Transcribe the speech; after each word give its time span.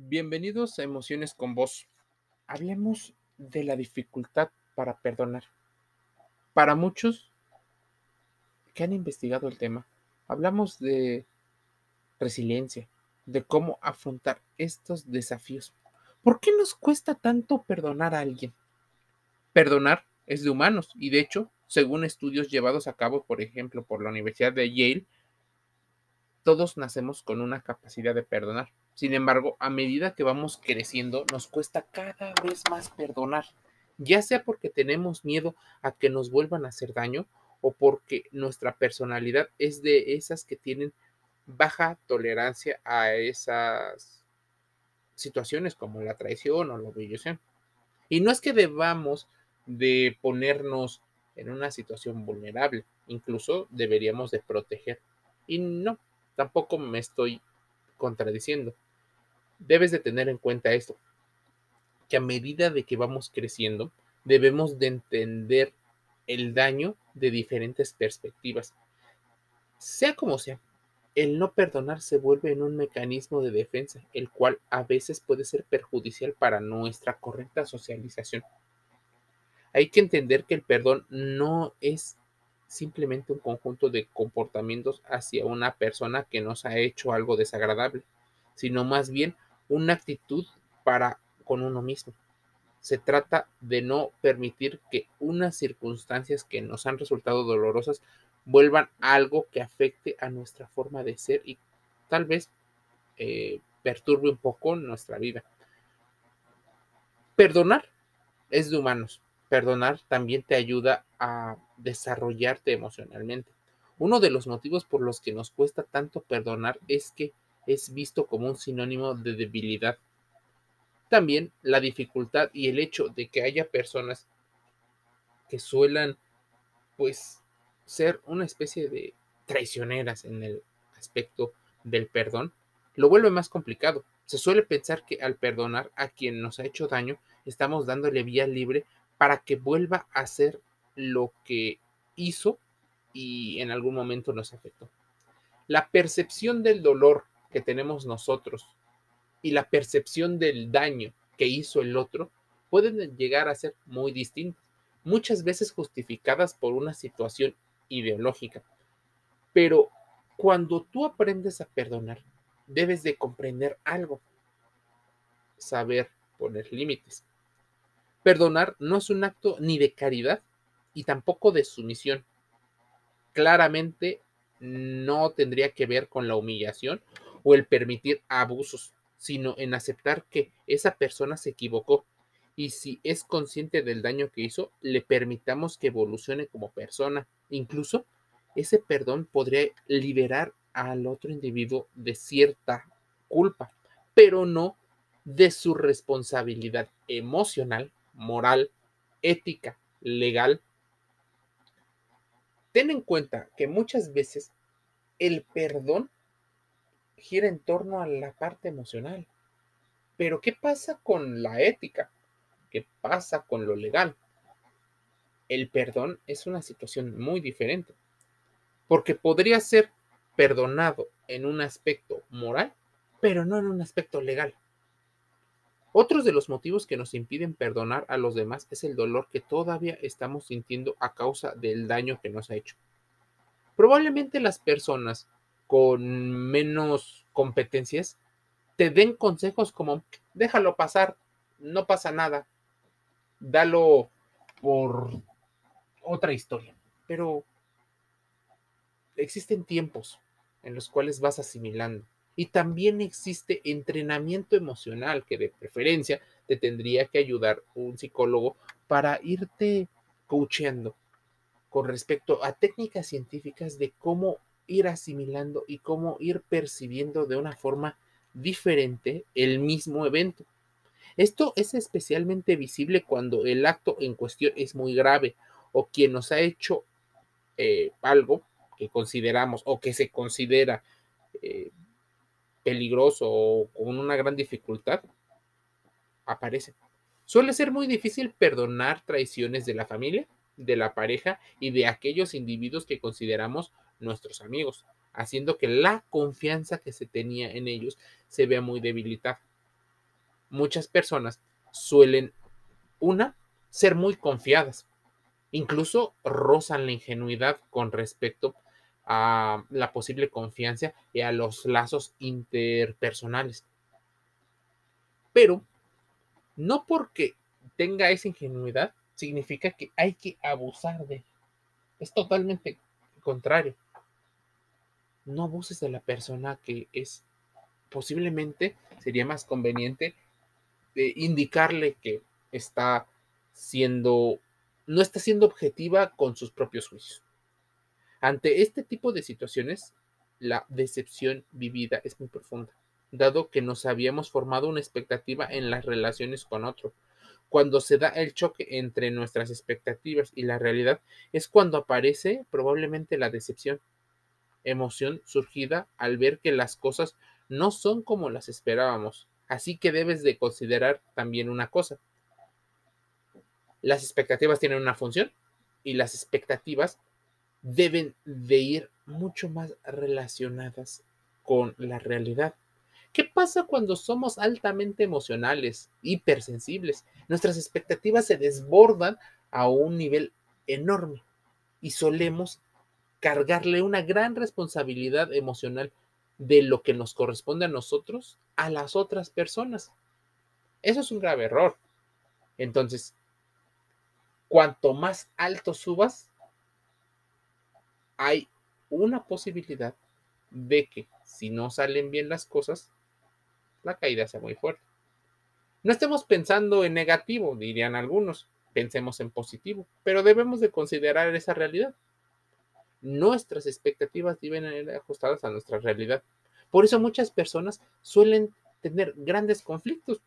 Bienvenidos 0.00 0.78
a 0.78 0.84
Emociones 0.84 1.34
con 1.34 1.56
Vos. 1.56 1.88
Hablemos 2.46 3.14
de 3.36 3.64
la 3.64 3.74
dificultad 3.74 4.48
para 4.76 4.96
perdonar. 4.96 5.42
Para 6.54 6.76
muchos 6.76 7.32
que 8.74 8.84
han 8.84 8.92
investigado 8.92 9.48
el 9.48 9.58
tema, 9.58 9.88
hablamos 10.28 10.78
de 10.78 11.26
resiliencia, 12.20 12.88
de 13.26 13.42
cómo 13.42 13.80
afrontar 13.82 14.40
estos 14.56 15.10
desafíos. 15.10 15.74
¿Por 16.22 16.38
qué 16.38 16.52
nos 16.56 16.76
cuesta 16.76 17.16
tanto 17.16 17.64
perdonar 17.64 18.14
a 18.14 18.20
alguien? 18.20 18.54
Perdonar 19.52 20.04
es 20.26 20.44
de 20.44 20.50
humanos 20.50 20.92
y 20.94 21.10
de 21.10 21.18
hecho, 21.18 21.50
según 21.66 22.04
estudios 22.04 22.48
llevados 22.48 22.86
a 22.86 22.92
cabo, 22.92 23.24
por 23.24 23.42
ejemplo, 23.42 23.82
por 23.82 24.00
la 24.00 24.10
Universidad 24.10 24.52
de 24.52 24.72
Yale, 24.72 25.06
todos 26.44 26.76
nacemos 26.76 27.24
con 27.24 27.40
una 27.40 27.62
capacidad 27.62 28.14
de 28.14 28.22
perdonar. 28.22 28.70
Sin 28.98 29.14
embargo, 29.14 29.56
a 29.60 29.70
medida 29.70 30.16
que 30.16 30.24
vamos 30.24 30.60
creciendo, 30.60 31.24
nos 31.30 31.46
cuesta 31.46 31.82
cada 31.82 32.34
vez 32.42 32.64
más 32.68 32.90
perdonar, 32.90 33.44
ya 33.96 34.22
sea 34.22 34.42
porque 34.42 34.70
tenemos 34.70 35.24
miedo 35.24 35.54
a 35.82 35.92
que 35.92 36.10
nos 36.10 36.32
vuelvan 36.32 36.64
a 36.64 36.70
hacer 36.70 36.94
daño 36.94 37.24
o 37.60 37.70
porque 37.70 38.24
nuestra 38.32 38.74
personalidad 38.76 39.50
es 39.56 39.82
de 39.82 40.14
esas 40.14 40.42
que 40.42 40.56
tienen 40.56 40.92
baja 41.46 41.96
tolerancia 42.08 42.80
a 42.82 43.14
esas 43.14 44.24
situaciones 45.14 45.76
como 45.76 46.02
la 46.02 46.16
traición 46.16 46.68
o 46.72 46.76
la 46.76 46.88
humillación. 46.88 47.38
Y 48.08 48.18
no 48.18 48.32
es 48.32 48.40
que 48.40 48.52
debamos 48.52 49.28
de 49.66 50.18
ponernos 50.20 51.02
en 51.36 51.50
una 51.50 51.70
situación 51.70 52.26
vulnerable, 52.26 52.84
incluso 53.06 53.68
deberíamos 53.70 54.32
de 54.32 54.40
proteger. 54.40 54.98
Y 55.46 55.60
no, 55.60 56.00
tampoco 56.34 56.78
me 56.78 56.98
estoy 56.98 57.40
contradiciendo 57.96 58.74
debes 59.58 59.90
de 59.90 59.98
tener 59.98 60.28
en 60.28 60.38
cuenta 60.38 60.72
esto, 60.72 60.96
que 62.08 62.16
a 62.16 62.20
medida 62.20 62.70
de 62.70 62.84
que 62.84 62.96
vamos 62.96 63.30
creciendo, 63.34 63.92
debemos 64.24 64.78
de 64.78 64.86
entender 64.86 65.72
el 66.26 66.54
daño 66.54 66.96
de 67.14 67.30
diferentes 67.30 67.92
perspectivas. 67.92 68.74
Sea 69.78 70.14
como 70.14 70.38
sea, 70.38 70.60
el 71.14 71.38
no 71.38 71.52
perdonar 71.52 72.00
se 72.00 72.18
vuelve 72.18 72.52
en 72.52 72.62
un 72.62 72.76
mecanismo 72.76 73.42
de 73.42 73.50
defensa, 73.50 74.00
el 74.12 74.30
cual 74.30 74.60
a 74.70 74.84
veces 74.84 75.20
puede 75.20 75.44
ser 75.44 75.64
perjudicial 75.64 76.32
para 76.32 76.60
nuestra 76.60 77.14
correcta 77.14 77.64
socialización. 77.66 78.42
Hay 79.72 79.88
que 79.88 80.00
entender 80.00 80.44
que 80.44 80.54
el 80.54 80.62
perdón 80.62 81.06
no 81.10 81.74
es 81.80 82.16
simplemente 82.68 83.32
un 83.32 83.38
conjunto 83.38 83.88
de 83.88 84.06
comportamientos 84.12 85.02
hacia 85.06 85.44
una 85.44 85.74
persona 85.74 86.24
que 86.24 86.40
nos 86.40 86.64
ha 86.64 86.78
hecho 86.78 87.12
algo 87.12 87.36
desagradable, 87.36 88.02
sino 88.54 88.84
más 88.84 89.10
bien 89.10 89.34
una 89.68 89.94
actitud 89.94 90.46
para 90.84 91.18
con 91.44 91.62
uno 91.62 91.82
mismo. 91.82 92.14
Se 92.80 92.98
trata 92.98 93.48
de 93.60 93.82
no 93.82 94.12
permitir 94.20 94.80
que 94.90 95.08
unas 95.18 95.56
circunstancias 95.56 96.44
que 96.44 96.62
nos 96.62 96.86
han 96.86 96.98
resultado 96.98 97.42
dolorosas 97.44 98.02
vuelvan 98.44 98.88
algo 99.00 99.46
que 99.50 99.60
afecte 99.60 100.16
a 100.20 100.30
nuestra 100.30 100.68
forma 100.68 101.02
de 101.02 101.18
ser 101.18 101.42
y 101.44 101.58
tal 102.08 102.24
vez 102.24 102.50
eh, 103.16 103.60
perturbe 103.82 104.30
un 104.30 104.36
poco 104.36 104.76
nuestra 104.76 105.18
vida. 105.18 105.44
Perdonar 107.36 107.88
es 108.50 108.70
de 108.70 108.78
humanos. 108.78 109.20
Perdonar 109.48 110.00
también 110.08 110.42
te 110.42 110.54
ayuda 110.54 111.04
a 111.18 111.56
desarrollarte 111.76 112.72
emocionalmente. 112.72 113.50
Uno 113.98 114.20
de 114.20 114.30
los 114.30 114.46
motivos 114.46 114.84
por 114.84 115.00
los 115.00 115.20
que 115.20 115.32
nos 115.32 115.50
cuesta 115.50 115.82
tanto 115.82 116.20
perdonar 116.20 116.78
es 116.86 117.12
que 117.12 117.32
es 117.68 117.92
visto 117.92 118.26
como 118.26 118.48
un 118.48 118.56
sinónimo 118.56 119.14
de 119.14 119.34
debilidad. 119.34 119.98
También 121.10 121.52
la 121.62 121.80
dificultad 121.80 122.48
y 122.54 122.68
el 122.68 122.78
hecho 122.78 123.08
de 123.08 123.28
que 123.28 123.42
haya 123.42 123.68
personas 123.68 124.26
que 125.50 125.58
suelan 125.58 126.16
pues 126.96 127.42
ser 127.84 128.20
una 128.24 128.46
especie 128.46 128.88
de 128.88 129.14
traicioneras 129.44 130.24
en 130.24 130.42
el 130.42 130.62
aspecto 130.96 131.52
del 131.84 132.06
perdón, 132.06 132.52
lo 132.96 133.08
vuelve 133.10 133.30
más 133.30 133.50
complicado. 133.50 134.04
Se 134.24 134.38
suele 134.38 134.62
pensar 134.62 135.04
que 135.06 135.20
al 135.20 135.36
perdonar 135.36 135.90
a 135.94 136.08
quien 136.08 136.40
nos 136.40 136.58
ha 136.58 136.64
hecho 136.64 136.88
daño, 136.88 137.18
estamos 137.44 137.86
dándole 137.86 138.22
vía 138.22 138.46
libre 138.46 138.86
para 139.18 139.38
que 139.38 139.56
vuelva 139.56 140.06
a 140.14 140.20
hacer 140.20 140.60
lo 140.96 141.32
que 141.44 141.78
hizo 142.16 142.58
y 143.12 143.60
en 143.60 143.70
algún 143.70 143.94
momento 143.94 144.32
nos 144.32 144.54
afectó. 144.54 144.88
La 145.66 145.90
percepción 145.90 146.62
del 146.62 146.82
dolor 146.82 147.24
que 147.50 147.60
tenemos 147.60 148.06
nosotros 148.06 148.66
y 149.42 149.52
la 149.52 149.68
percepción 149.68 150.38
del 150.38 150.70
daño 150.70 151.12
que 151.36 151.46
hizo 151.46 151.80
el 151.80 151.96
otro 151.96 152.30
pueden 152.70 153.16
llegar 153.16 153.48
a 153.48 153.54
ser 153.54 153.74
muy 153.86 154.12
distintas, 154.12 154.62
muchas 155.04 155.44
veces 155.44 155.72
justificadas 155.72 156.54
por 156.54 156.74
una 156.74 156.92
situación 156.92 157.54
ideológica. 157.88 158.62
Pero 159.52 159.90
cuando 160.36 160.82
tú 160.82 161.06
aprendes 161.06 161.60
a 161.60 161.66
perdonar, 161.66 162.22
debes 162.66 163.02
de 163.02 163.16
comprender 163.16 163.78
algo, 163.84 164.20
saber 165.56 166.10
poner 166.36 166.70
límites. 166.72 167.24
Perdonar 168.22 168.76
no 168.78 168.98
es 168.98 169.08
un 169.10 169.24
acto 169.24 169.56
ni 169.60 169.78
de 169.78 169.92
caridad 169.92 170.42
y 170.92 171.04
tampoco 171.04 171.50
de 171.52 171.64
sumisión. 171.64 172.24
Claramente 173.32 174.20
no 174.60 175.30
tendría 175.30 175.72
que 175.72 175.86
ver 175.86 176.08
con 176.08 176.28
la 176.28 176.36
humillación 176.36 177.00
o 177.48 177.54
el 177.54 177.64
permitir 177.64 178.20
abusos, 178.28 178.92
sino 179.16 179.54
en 179.56 179.72
aceptar 179.72 180.24
que 180.24 180.52
esa 180.66 180.96
persona 180.96 181.38
se 181.38 181.48
equivocó 181.48 182.04
y 182.56 182.70
si 182.70 183.00
es 183.04 183.24
consciente 183.24 183.80
del 183.80 184.02
daño 184.02 184.28
que 184.30 184.42
hizo, 184.42 184.70
le 184.82 185.00
permitamos 185.00 185.78
que 185.78 185.86
evolucione 185.86 186.46
como 186.46 186.70
persona. 186.72 187.26
Incluso 187.48 188.04
ese 188.54 188.78
perdón 188.78 189.24
podría 189.24 189.68
liberar 189.86 190.52
al 190.74 191.06
otro 191.06 191.30
individuo 191.30 191.88
de 191.94 192.14
cierta 192.14 192.84
culpa, 193.28 193.72
pero 194.12 194.44
no 194.44 194.76
de 195.24 195.50
su 195.50 195.72
responsabilidad 195.72 196.90
emocional, 197.06 197.92
moral, 198.12 198.70
ética, 199.22 199.78
legal. 200.02 200.60
Ten 202.72 202.90
en 202.90 203.00
cuenta 203.00 203.48
que 203.56 203.66
muchas 203.68 204.12
veces 204.12 204.52
el 205.18 205.46
perdón 205.54 206.10
gira 207.18 207.48
en 207.48 207.58
torno 207.58 208.00
a 208.00 208.06
la 208.06 208.32
parte 208.32 208.68
emocional. 208.68 209.26
Pero 210.16 210.40
¿qué 210.40 210.52
pasa 210.52 210.98
con 211.02 211.42
la 211.42 211.60
ética? 211.60 212.10
¿Qué 212.70 212.86
pasa 213.00 213.42
con 213.42 213.66
lo 213.66 213.76
legal? 213.76 214.16
El 215.48 215.70
perdón 215.70 216.20
es 216.26 216.46
una 216.46 216.60
situación 216.60 217.18
muy 217.18 217.40
diferente, 217.40 217.94
porque 218.86 219.14
podría 219.14 219.60
ser 219.60 219.90
perdonado 220.36 221.08
en 221.26 221.46
un 221.46 221.60
aspecto 221.60 222.22
moral, 222.30 222.74
pero 223.20 223.44
no 223.44 223.58
en 223.58 223.66
un 223.66 223.80
aspecto 223.80 224.20
legal. 224.20 224.54
Otros 225.92 226.24
de 226.24 226.32
los 226.32 226.48
motivos 226.48 226.86
que 226.86 226.96
nos 226.96 227.14
impiden 227.14 227.54
perdonar 227.54 228.04
a 228.08 228.18
los 228.18 228.34
demás 228.34 228.66
es 228.70 228.84
el 228.84 228.94
dolor 228.94 229.28
que 229.32 229.40
todavía 229.40 229.98
estamos 230.02 230.46
sintiendo 230.46 230.96
a 231.00 231.14
causa 231.14 231.54
del 231.54 231.88
daño 231.88 232.20
que 232.20 232.28
nos 232.28 232.50
ha 232.50 232.56
hecho. 232.56 232.76
Probablemente 233.74 234.38
las 234.38 234.58
personas 234.58 235.28
con 235.68 236.32
menos 236.32 237.24
competencias 237.32 238.18
te 238.78 238.90
den 238.90 239.14
consejos 239.14 239.72
como 239.72 240.04
déjalo 240.34 240.76
pasar, 240.76 241.16
no 241.58 241.88
pasa 241.88 242.12
nada, 242.12 242.46
dalo 243.40 244.08
por 244.60 245.10
otra 246.00 246.32
historia. 246.32 246.76
Pero 247.08 247.44
existen 249.16 249.64
tiempos 249.64 250.20
en 250.62 250.76
los 250.76 250.88
cuales 250.88 251.18
vas 251.18 251.40
asimilando. 251.40 252.04
Y 252.36 252.46
también 252.46 253.00
existe 253.00 253.60
entrenamiento 253.64 254.54
emocional 254.54 255.24
que 255.24 255.38
de 255.38 255.48
preferencia 255.48 256.20
te 256.46 256.56
tendría 256.56 257.06
que 257.06 257.18
ayudar 257.18 257.64
un 257.74 257.98
psicólogo 257.98 258.56
para 258.86 259.18
irte 259.24 259.88
coacheando 260.28 260.94
con 261.68 261.88
respecto 261.88 262.44
a 262.44 262.52
técnicas 262.52 263.08
científicas 263.08 263.76
de 263.76 263.92
cómo 263.98 264.38
ir 264.68 264.86
asimilando 264.86 265.64
y 265.66 265.78
cómo 265.78 266.16
ir 266.20 266.42
percibiendo 266.42 267.26
de 267.26 267.36
una 267.36 267.56
forma 267.56 267.98
diferente 268.34 269.24
el 269.34 269.58
mismo 269.58 270.06
evento. 270.06 270.44
Esto 271.16 271.52
es 271.56 271.74
especialmente 271.74 272.54
visible 272.54 273.02
cuando 273.02 273.44
el 273.44 273.66
acto 273.66 273.96
en 273.98 274.14
cuestión 274.14 274.52
es 274.54 274.76
muy 274.76 274.94
grave 274.94 275.34
o 275.72 275.86
quien 275.86 276.12
nos 276.12 276.30
ha 276.30 276.38
hecho 276.38 276.84
eh, 277.56 277.90
algo 278.02 278.42
que 278.78 278.88
consideramos 278.88 279.62
o 279.64 279.80
que 279.80 279.92
se 279.92 280.10
considera 280.10 280.84
eh, 281.42 281.72
peligroso 282.62 283.26
o 283.28 283.66
con 283.74 283.98
una 283.98 284.14
gran 284.14 284.36
dificultad, 284.36 285.02
aparece. 286.24 286.74
Suele 287.24 287.52
ser 287.52 287.72
muy 287.72 287.86
difícil 287.86 288.30
perdonar 288.30 289.02
traiciones 289.04 289.66
de 289.66 289.74
la 289.74 289.86
familia, 289.86 290.26
de 290.56 290.76
la 290.76 290.94
pareja 290.94 291.40
y 291.58 291.70
de 291.70 291.86
aquellos 291.86 292.34
individuos 292.34 292.86
que 292.86 293.00
consideramos 293.00 293.72
nuestros 294.00 294.40
amigos, 294.40 294.84
haciendo 295.12 295.58
que 295.58 295.68
la 295.68 296.04
confianza 296.10 296.78
que 296.78 296.92
se 296.92 297.06
tenía 297.06 297.50
en 297.50 297.68
ellos 297.68 297.98
se 298.28 298.46
vea 298.46 298.60
muy 298.60 298.80
debilitada. 298.80 299.40
muchas 300.50 300.88
personas 300.88 301.40
suelen, 301.72 302.32
una, 303.00 303.36
ser 303.70 303.94
muy 303.94 304.16
confiadas, 304.16 304.86
incluso 305.50 306.14
rozan 306.24 306.86
la 306.86 306.92
ingenuidad 306.92 307.60
con 307.70 307.92
respecto 307.92 308.54
a 309.04 309.64
la 309.70 309.92
posible 309.92 310.28
confianza 310.28 310.94
y 311.12 311.22
a 311.22 311.32
los 311.32 311.64
lazos 311.64 312.14
interpersonales. 312.18 313.64
Pero 315.32 315.62
no 316.56 316.84
porque 316.86 317.34
tenga 317.76 318.10
esa 318.10 318.28
ingenuidad 318.28 318.92
significa 319.14 319.70
que 319.70 319.90
hay 319.96 320.14
que 320.14 320.36
abusar 320.42 321.06
de 321.06 321.22
Es 321.98 322.12
totalmente 322.12 322.78
contrario. 323.20 323.74
No 325.28 325.44
abuses 325.44 325.78
de 325.80 325.90
la 325.90 326.00
persona 326.00 326.58
que 326.64 326.88
es. 326.92 327.22
Posiblemente 327.90 328.76
sería 328.98 329.26
más 329.26 329.44
conveniente 329.44 330.14
de 330.94 331.12
indicarle 331.16 331.96
que 332.00 332.22
está 332.50 333.06
siendo, 333.52 334.38
no 334.86 335.02
está 335.02 335.20
siendo 335.20 335.46
objetiva 335.46 336.16
con 336.16 336.34
sus 336.34 336.50
propios 336.50 336.88
juicios. 336.88 337.22
Ante 338.20 338.62
este 338.62 338.82
tipo 338.82 339.12
de 339.12 339.22
situaciones, 339.22 339.92
la 340.38 340.64
decepción 340.68 341.44
vivida 341.52 342.00
es 342.04 342.18
muy 342.18 342.28
profunda, 342.28 342.72
dado 343.12 343.50
que 343.50 343.62
nos 343.62 343.84
habíamos 343.84 344.30
formado 344.30 344.68
una 344.68 344.80
expectativa 344.80 345.46
en 345.50 345.70
las 345.70 345.84
relaciones 345.84 346.44
con 346.44 346.64
otro. 346.64 346.92
Cuando 347.48 347.80
se 347.80 347.98
da 347.98 348.08
el 348.08 348.34
choque 348.34 348.66
entre 348.78 349.10
nuestras 349.10 349.50
expectativas 349.50 350.32
y 350.34 350.42
la 350.42 350.58
realidad, 350.58 351.00
es 351.32 351.48
cuando 351.48 351.78
aparece 351.78 352.44
probablemente 352.50 353.18
la 353.18 353.30
decepción, 353.30 353.80
emoción 354.64 355.22
surgida 355.24 355.88
al 355.96 356.18
ver 356.18 356.38
que 356.40 356.52
las 356.52 356.76
cosas 356.76 357.16
no 357.48 357.70
son 357.70 358.02
como 358.02 358.30
las 358.30 358.48
esperábamos. 358.48 359.28
Así 359.46 359.78
que 359.78 359.92
debes 359.92 360.22
de 360.22 360.36
considerar 360.38 361.00
también 361.14 361.48
una 361.48 361.68
cosa. 361.68 361.98
Las 363.80 364.02
expectativas 364.02 364.60
tienen 364.60 364.80
una 364.80 364.94
función 364.94 365.32
y 365.82 365.94
las 365.94 366.14
expectativas 366.14 366.98
deben 367.62 368.14
de 368.24 368.56
ir 368.56 368.90
mucho 369.06 369.48
más 369.48 369.74
relacionadas 369.84 371.04
con 371.42 371.74
la 371.78 371.98
realidad. 371.98 372.54
¿Qué 373.12 373.24
pasa 373.24 373.64
cuando 373.64 373.96
somos 373.96 374.38
altamente 374.38 375.02
emocionales, 375.02 375.90
hipersensibles? 376.02 377.06
Nuestras 377.26 377.56
expectativas 377.56 378.26
se 378.26 378.36
desbordan 378.36 379.18
a 379.50 379.68
un 379.68 379.96
nivel 379.96 380.32
enorme 380.66 381.24
y 381.80 381.92
solemos 381.92 382.60
cargarle 383.20 383.82
una 383.82 384.02
gran 384.02 384.36
responsabilidad 384.36 385.32
emocional 385.32 385.92
de 386.38 386.62
lo 386.62 386.82
que 386.82 386.94
nos 386.94 387.14
corresponde 387.14 387.64
a 387.64 387.68
nosotros 387.68 388.38
a 388.56 388.70
las 388.70 388.96
otras 388.96 389.30
personas. 389.30 389.92
Eso 390.82 391.00
es 391.00 391.10
un 391.10 391.18
grave 391.18 391.44
error. 391.44 391.76
Entonces, 392.56 393.14
cuanto 394.48 394.94
más 394.94 395.28
alto 395.36 395.74
subas, 395.74 396.30
hay 398.16 398.48
una 398.90 399.24
posibilidad 399.24 399.94
de 400.50 400.86
que 400.86 401.06
si 401.24 401.50
no 401.50 401.70
salen 401.70 402.10
bien 402.10 402.28
las 402.28 402.46
cosas, 402.46 402.90
la 403.82 403.96
caída 403.96 404.26
sea 404.26 404.40
muy 404.40 404.54
fuerte. 404.54 404.82
No 405.82 405.92
estemos 405.92 406.24
pensando 406.24 406.84
en 406.84 406.94
negativo, 406.94 407.54
dirían 407.54 407.94
algunos, 407.94 408.48
pensemos 408.72 409.20
en 409.20 409.30
positivo, 409.30 409.86
pero 410.02 410.22
debemos 410.22 410.60
de 410.60 410.70
considerar 410.70 411.34
esa 411.34 411.54
realidad. 411.54 411.94
Nuestras 413.00 413.66
expectativas 413.66 414.40
deben 414.40 414.64
ir 414.64 414.90
ajustadas 414.90 415.44
a 415.44 415.50
nuestra 415.50 415.78
realidad. 415.78 416.22
Por 416.70 416.84
eso 416.84 416.98
muchas 416.98 417.30
personas 417.30 417.80
suelen 418.02 418.54
tener 418.80 419.14
grandes 419.16 419.62
conflictos, 419.62 420.20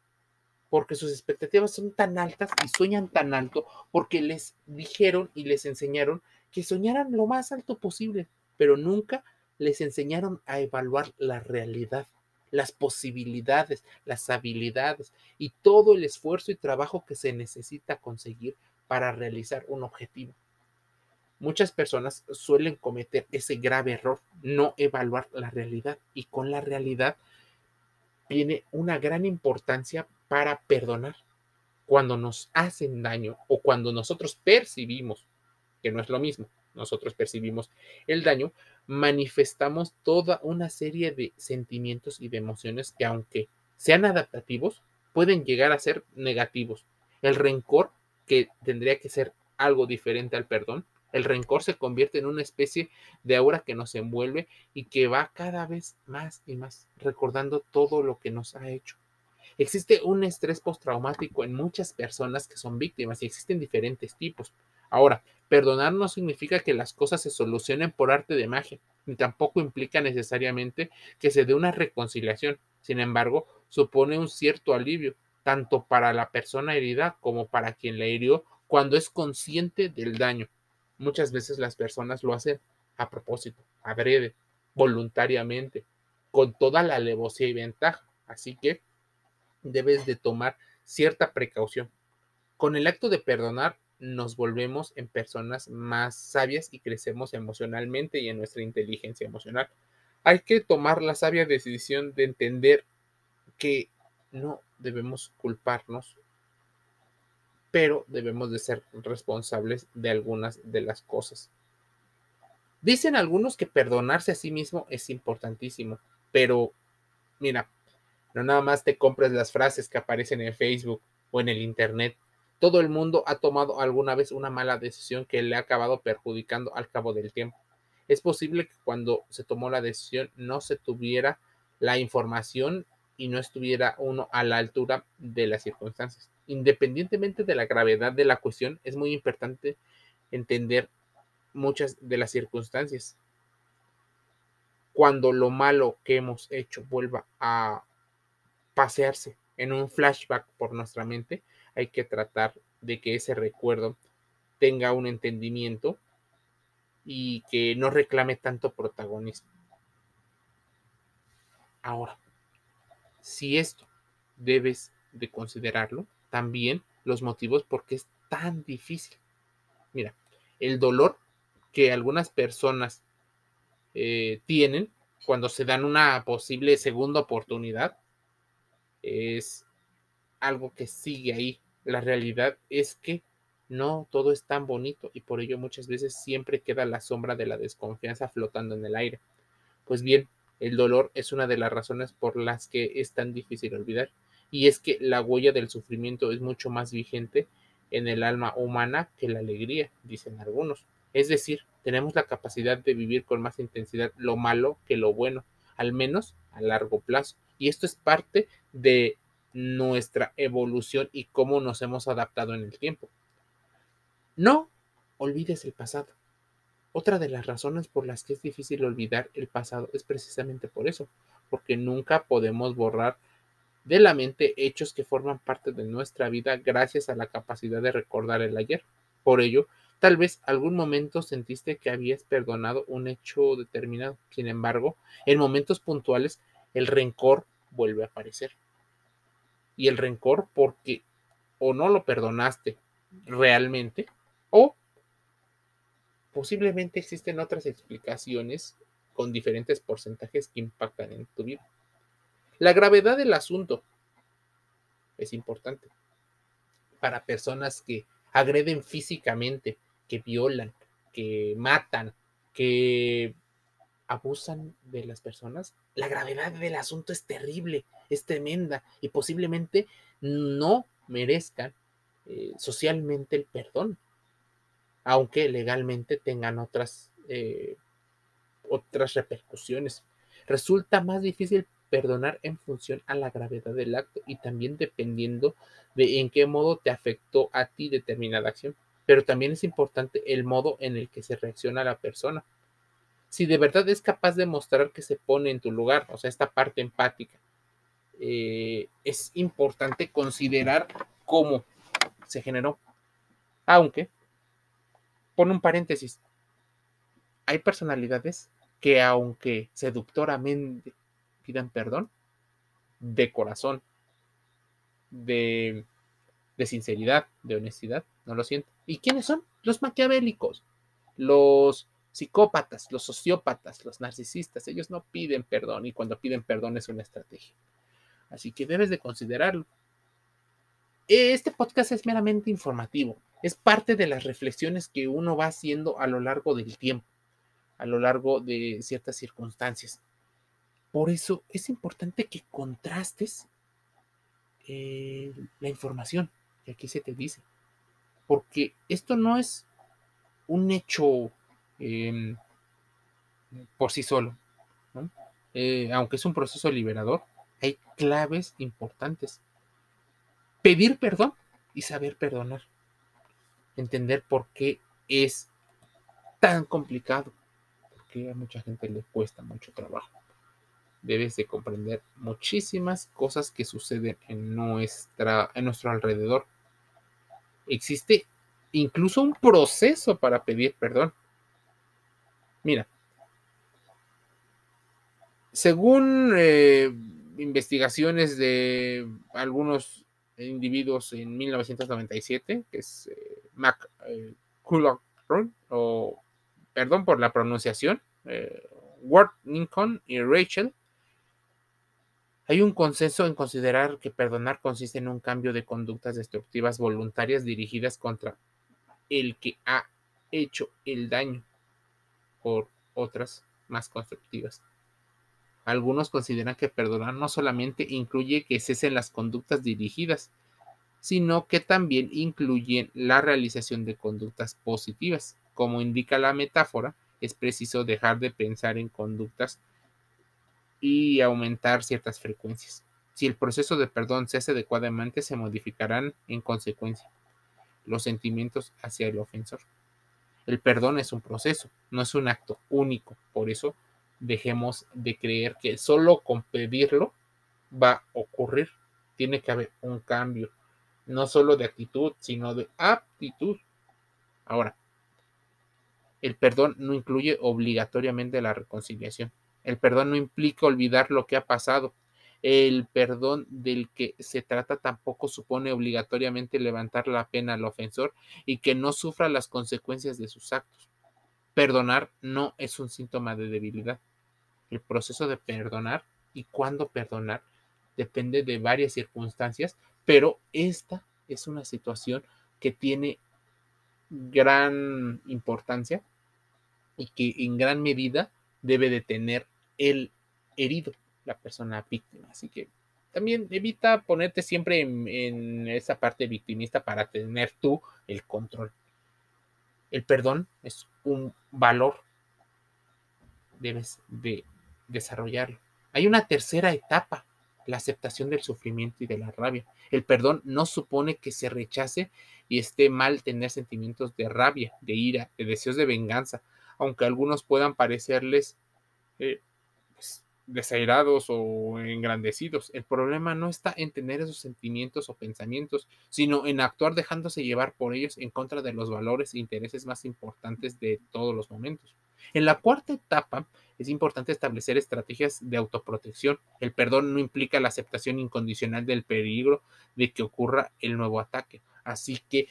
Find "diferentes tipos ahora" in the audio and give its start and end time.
63.60-65.24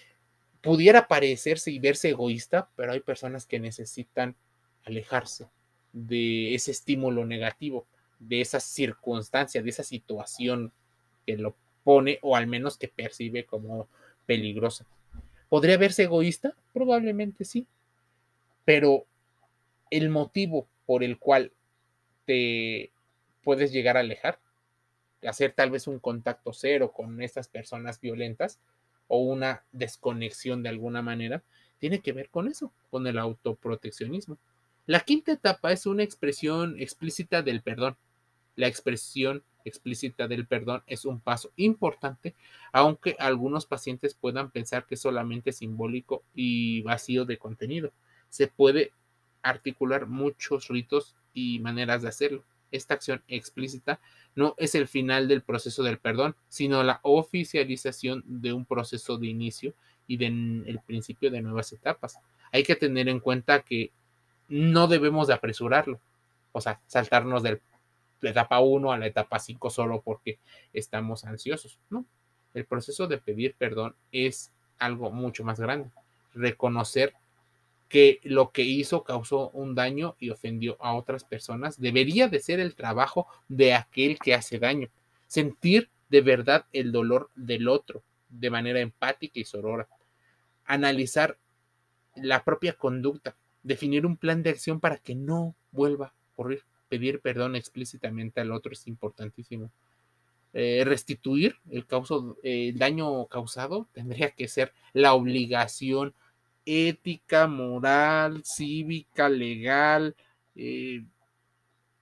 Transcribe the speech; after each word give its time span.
pudiera 0.60 1.06
parecerse 1.06 1.70
y 1.70 1.78
verse 1.78 2.10
egoísta, 2.10 2.70
pero 2.74 2.92
hay 2.92 3.00
personas 3.00 3.46
que 3.46 3.60
necesitan 3.60 4.36
alejarse 4.84 5.46
de 5.92 6.54
ese 6.54 6.70
estímulo 6.70 7.24
negativo, 7.24 7.86
de 8.18 8.40
esa 8.40 8.60
circunstancia, 8.60 9.62
de 9.62 9.70
esa 9.70 9.82
situación 9.82 10.72
que 11.26 11.36
lo 11.36 11.54
pone 11.84 12.18
o 12.22 12.36
al 12.36 12.46
menos 12.46 12.76
que 12.76 12.88
percibe 12.88 13.44
como 13.44 13.88
peligrosa. 14.26 14.86
¿Podría 15.48 15.78
verse 15.78 16.04
egoísta? 16.04 16.54
Probablemente 16.72 17.44
sí, 17.44 17.66
pero 18.64 19.04
el 19.90 20.08
motivo 20.08 20.68
por 20.86 21.02
el 21.02 21.18
cual 21.18 21.52
te 22.24 22.92
puedes 23.42 23.72
llegar 23.72 23.96
a 23.96 24.00
alejar, 24.00 24.38
hacer 25.26 25.52
tal 25.52 25.70
vez 25.70 25.86
un 25.86 25.98
contacto 25.98 26.52
cero 26.52 26.92
con 26.92 27.22
estas 27.22 27.48
personas 27.48 28.00
violentas 28.00 28.60
o 29.08 29.18
una 29.18 29.64
desconexión 29.72 30.62
de 30.62 30.68
alguna 30.68 31.02
manera, 31.02 31.42
tiene 31.78 32.00
que 32.00 32.12
ver 32.12 32.28
con 32.28 32.46
eso, 32.46 32.72
con 32.90 33.06
el 33.06 33.18
autoproteccionismo. 33.18 34.38
La 34.86 35.00
quinta 35.00 35.32
etapa 35.32 35.72
es 35.72 35.86
una 35.86 36.02
expresión 36.02 36.76
explícita 36.78 37.42
del 37.42 37.62
perdón. 37.62 37.96
La 38.56 38.66
expresión 38.66 39.44
explícita 39.64 40.26
del 40.26 40.46
perdón 40.46 40.82
es 40.86 41.04
un 41.04 41.20
paso 41.20 41.52
importante, 41.56 42.34
aunque 42.72 43.16
algunos 43.18 43.66
pacientes 43.66 44.14
puedan 44.14 44.50
pensar 44.50 44.86
que 44.86 44.94
es 44.94 45.00
solamente 45.00 45.52
simbólico 45.52 46.24
y 46.34 46.82
vacío 46.82 47.24
de 47.24 47.38
contenido. 47.38 47.92
Se 48.28 48.48
puede 48.48 48.92
articular 49.42 50.06
muchos 50.06 50.68
ritos 50.68 51.16
y 51.32 51.58
maneras 51.60 52.02
de 52.02 52.08
hacerlo. 52.08 52.44
Esta 52.70 52.94
acción 52.94 53.22
explícita 53.28 54.00
no 54.34 54.54
es 54.56 54.74
el 54.74 54.86
final 54.86 55.26
del 55.28 55.42
proceso 55.42 55.82
del 55.82 55.98
perdón, 55.98 56.36
sino 56.48 56.82
la 56.82 57.00
oficialización 57.02 58.22
de 58.26 58.52
un 58.52 58.64
proceso 58.64 59.18
de 59.18 59.26
inicio 59.26 59.74
y 60.06 60.16
del 60.16 60.80
principio 60.86 61.30
de 61.30 61.42
nuevas 61.42 61.72
etapas. 61.72 62.18
Hay 62.52 62.62
que 62.62 62.76
tener 62.76 63.08
en 63.08 63.20
cuenta 63.20 63.62
que 63.62 63.92
no 64.50 64.88
debemos 64.88 65.28
de 65.28 65.34
apresurarlo. 65.34 66.00
O 66.52 66.60
sea, 66.60 66.80
saltarnos 66.86 67.42
de 67.42 67.62
la 68.20 68.30
etapa 68.30 68.60
1 68.60 68.92
a 68.92 68.98
la 68.98 69.06
etapa 69.06 69.38
5 69.38 69.70
solo 69.70 70.02
porque 70.02 70.38
estamos 70.72 71.24
ansiosos. 71.24 71.78
No, 71.88 72.04
el 72.52 72.66
proceso 72.66 73.06
de 73.06 73.18
pedir 73.18 73.54
perdón 73.56 73.94
es 74.12 74.52
algo 74.78 75.10
mucho 75.10 75.44
más 75.44 75.60
grande. 75.60 75.90
Reconocer 76.34 77.14
que 77.88 78.20
lo 78.22 78.50
que 78.50 78.62
hizo 78.62 79.04
causó 79.04 79.50
un 79.50 79.74
daño 79.74 80.16
y 80.18 80.30
ofendió 80.30 80.76
a 80.80 80.94
otras 80.94 81.24
personas 81.24 81.80
debería 81.80 82.28
de 82.28 82.40
ser 82.40 82.60
el 82.60 82.74
trabajo 82.74 83.26
de 83.48 83.74
aquel 83.74 84.18
que 84.18 84.34
hace 84.34 84.58
daño. 84.58 84.88
Sentir 85.26 85.90
de 86.08 86.20
verdad 86.20 86.66
el 86.72 86.92
dolor 86.92 87.30
del 87.34 87.68
otro 87.68 88.02
de 88.28 88.50
manera 88.50 88.80
empática 88.80 89.38
y 89.38 89.44
sorora. 89.44 89.88
Analizar 90.64 91.38
la 92.16 92.44
propia 92.44 92.74
conducta 92.74 93.36
definir 93.62 94.06
un 94.06 94.16
plan 94.16 94.42
de 94.42 94.50
acción 94.50 94.80
para 94.80 94.98
que 94.98 95.14
no 95.14 95.54
vuelva 95.72 96.06
a 96.06 96.14
ocurrir. 96.32 96.62
Pedir 96.88 97.20
perdón 97.20 97.56
explícitamente 97.56 98.40
al 98.40 98.52
otro 98.52 98.72
es 98.72 98.86
importantísimo. 98.86 99.70
Eh, 100.52 100.82
restituir 100.84 101.56
el, 101.70 101.86
daño 102.76 103.26
causado 103.26 103.86
tendría 103.92 104.30
que 104.30 104.48
ser 104.48 104.72
la 104.92 105.14
obligación 105.14 106.12
ética, 106.64 107.46
moral, 107.46 108.42
cívica, 108.44 109.28
legal, 109.28 110.16
eh, 110.56 111.04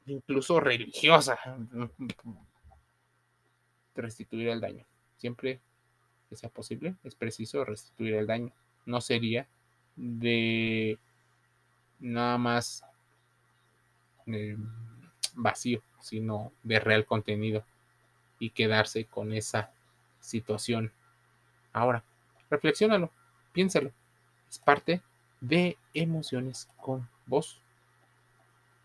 incluso 0.07 0.61
religiosa. 0.61 1.39
Restituir 3.95 4.49
el 4.49 4.61
daño. 4.61 4.85
Siempre 5.17 5.61
que 6.29 6.37
sea 6.37 6.49
posible, 6.49 6.95
es 7.05 7.15
preciso 7.15 7.65
restituir 7.65 8.15
el 8.15 8.27
daño. 8.27 8.53
No 8.87 9.01
sería 9.01 9.49
de 9.97 10.99
nada 12.01 12.39
más 12.39 12.85
eh, 14.27 14.57
vacío, 15.35 15.83
sino 16.01 16.53
de 16.63 16.81
real 16.81 17.07
contenido 17.07 17.65
y 18.39 18.51
quedarse 18.51 19.05
con 19.07 19.33
esa 19.33 19.71
situación. 20.21 20.93
Ahora, 21.73 22.05
reflexiónalo, 22.51 23.11
piénsalo. 23.53 23.93
Es 24.49 24.59
parte 24.59 25.03
de 25.41 25.77
emociones 25.95 26.69
con 26.81 27.09
vos. 27.27 27.61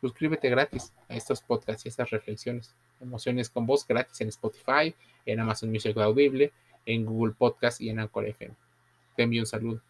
Suscríbete 0.01 0.49
gratis 0.49 0.93
a 1.07 1.15
estos 1.15 1.41
podcasts 1.41 1.85
y 1.85 1.89
estas 1.89 2.09
reflexiones. 2.09 2.75
Emociones 2.99 3.49
con 3.49 3.65
voz 3.65 3.87
gratis 3.87 4.19
en 4.21 4.29
Spotify, 4.29 4.95
en 5.25 5.39
Amazon 5.39 5.69
Music 5.69 5.97
Audible, 5.97 6.51
en 6.85 7.05
Google 7.05 7.33
Podcast 7.33 7.81
y 7.81 7.89
en 7.89 7.99
Anchor 7.99 8.27
FM. 8.27 8.55
Te 9.15 9.23
envío 9.23 9.41
un 9.41 9.47
saludo. 9.47 9.81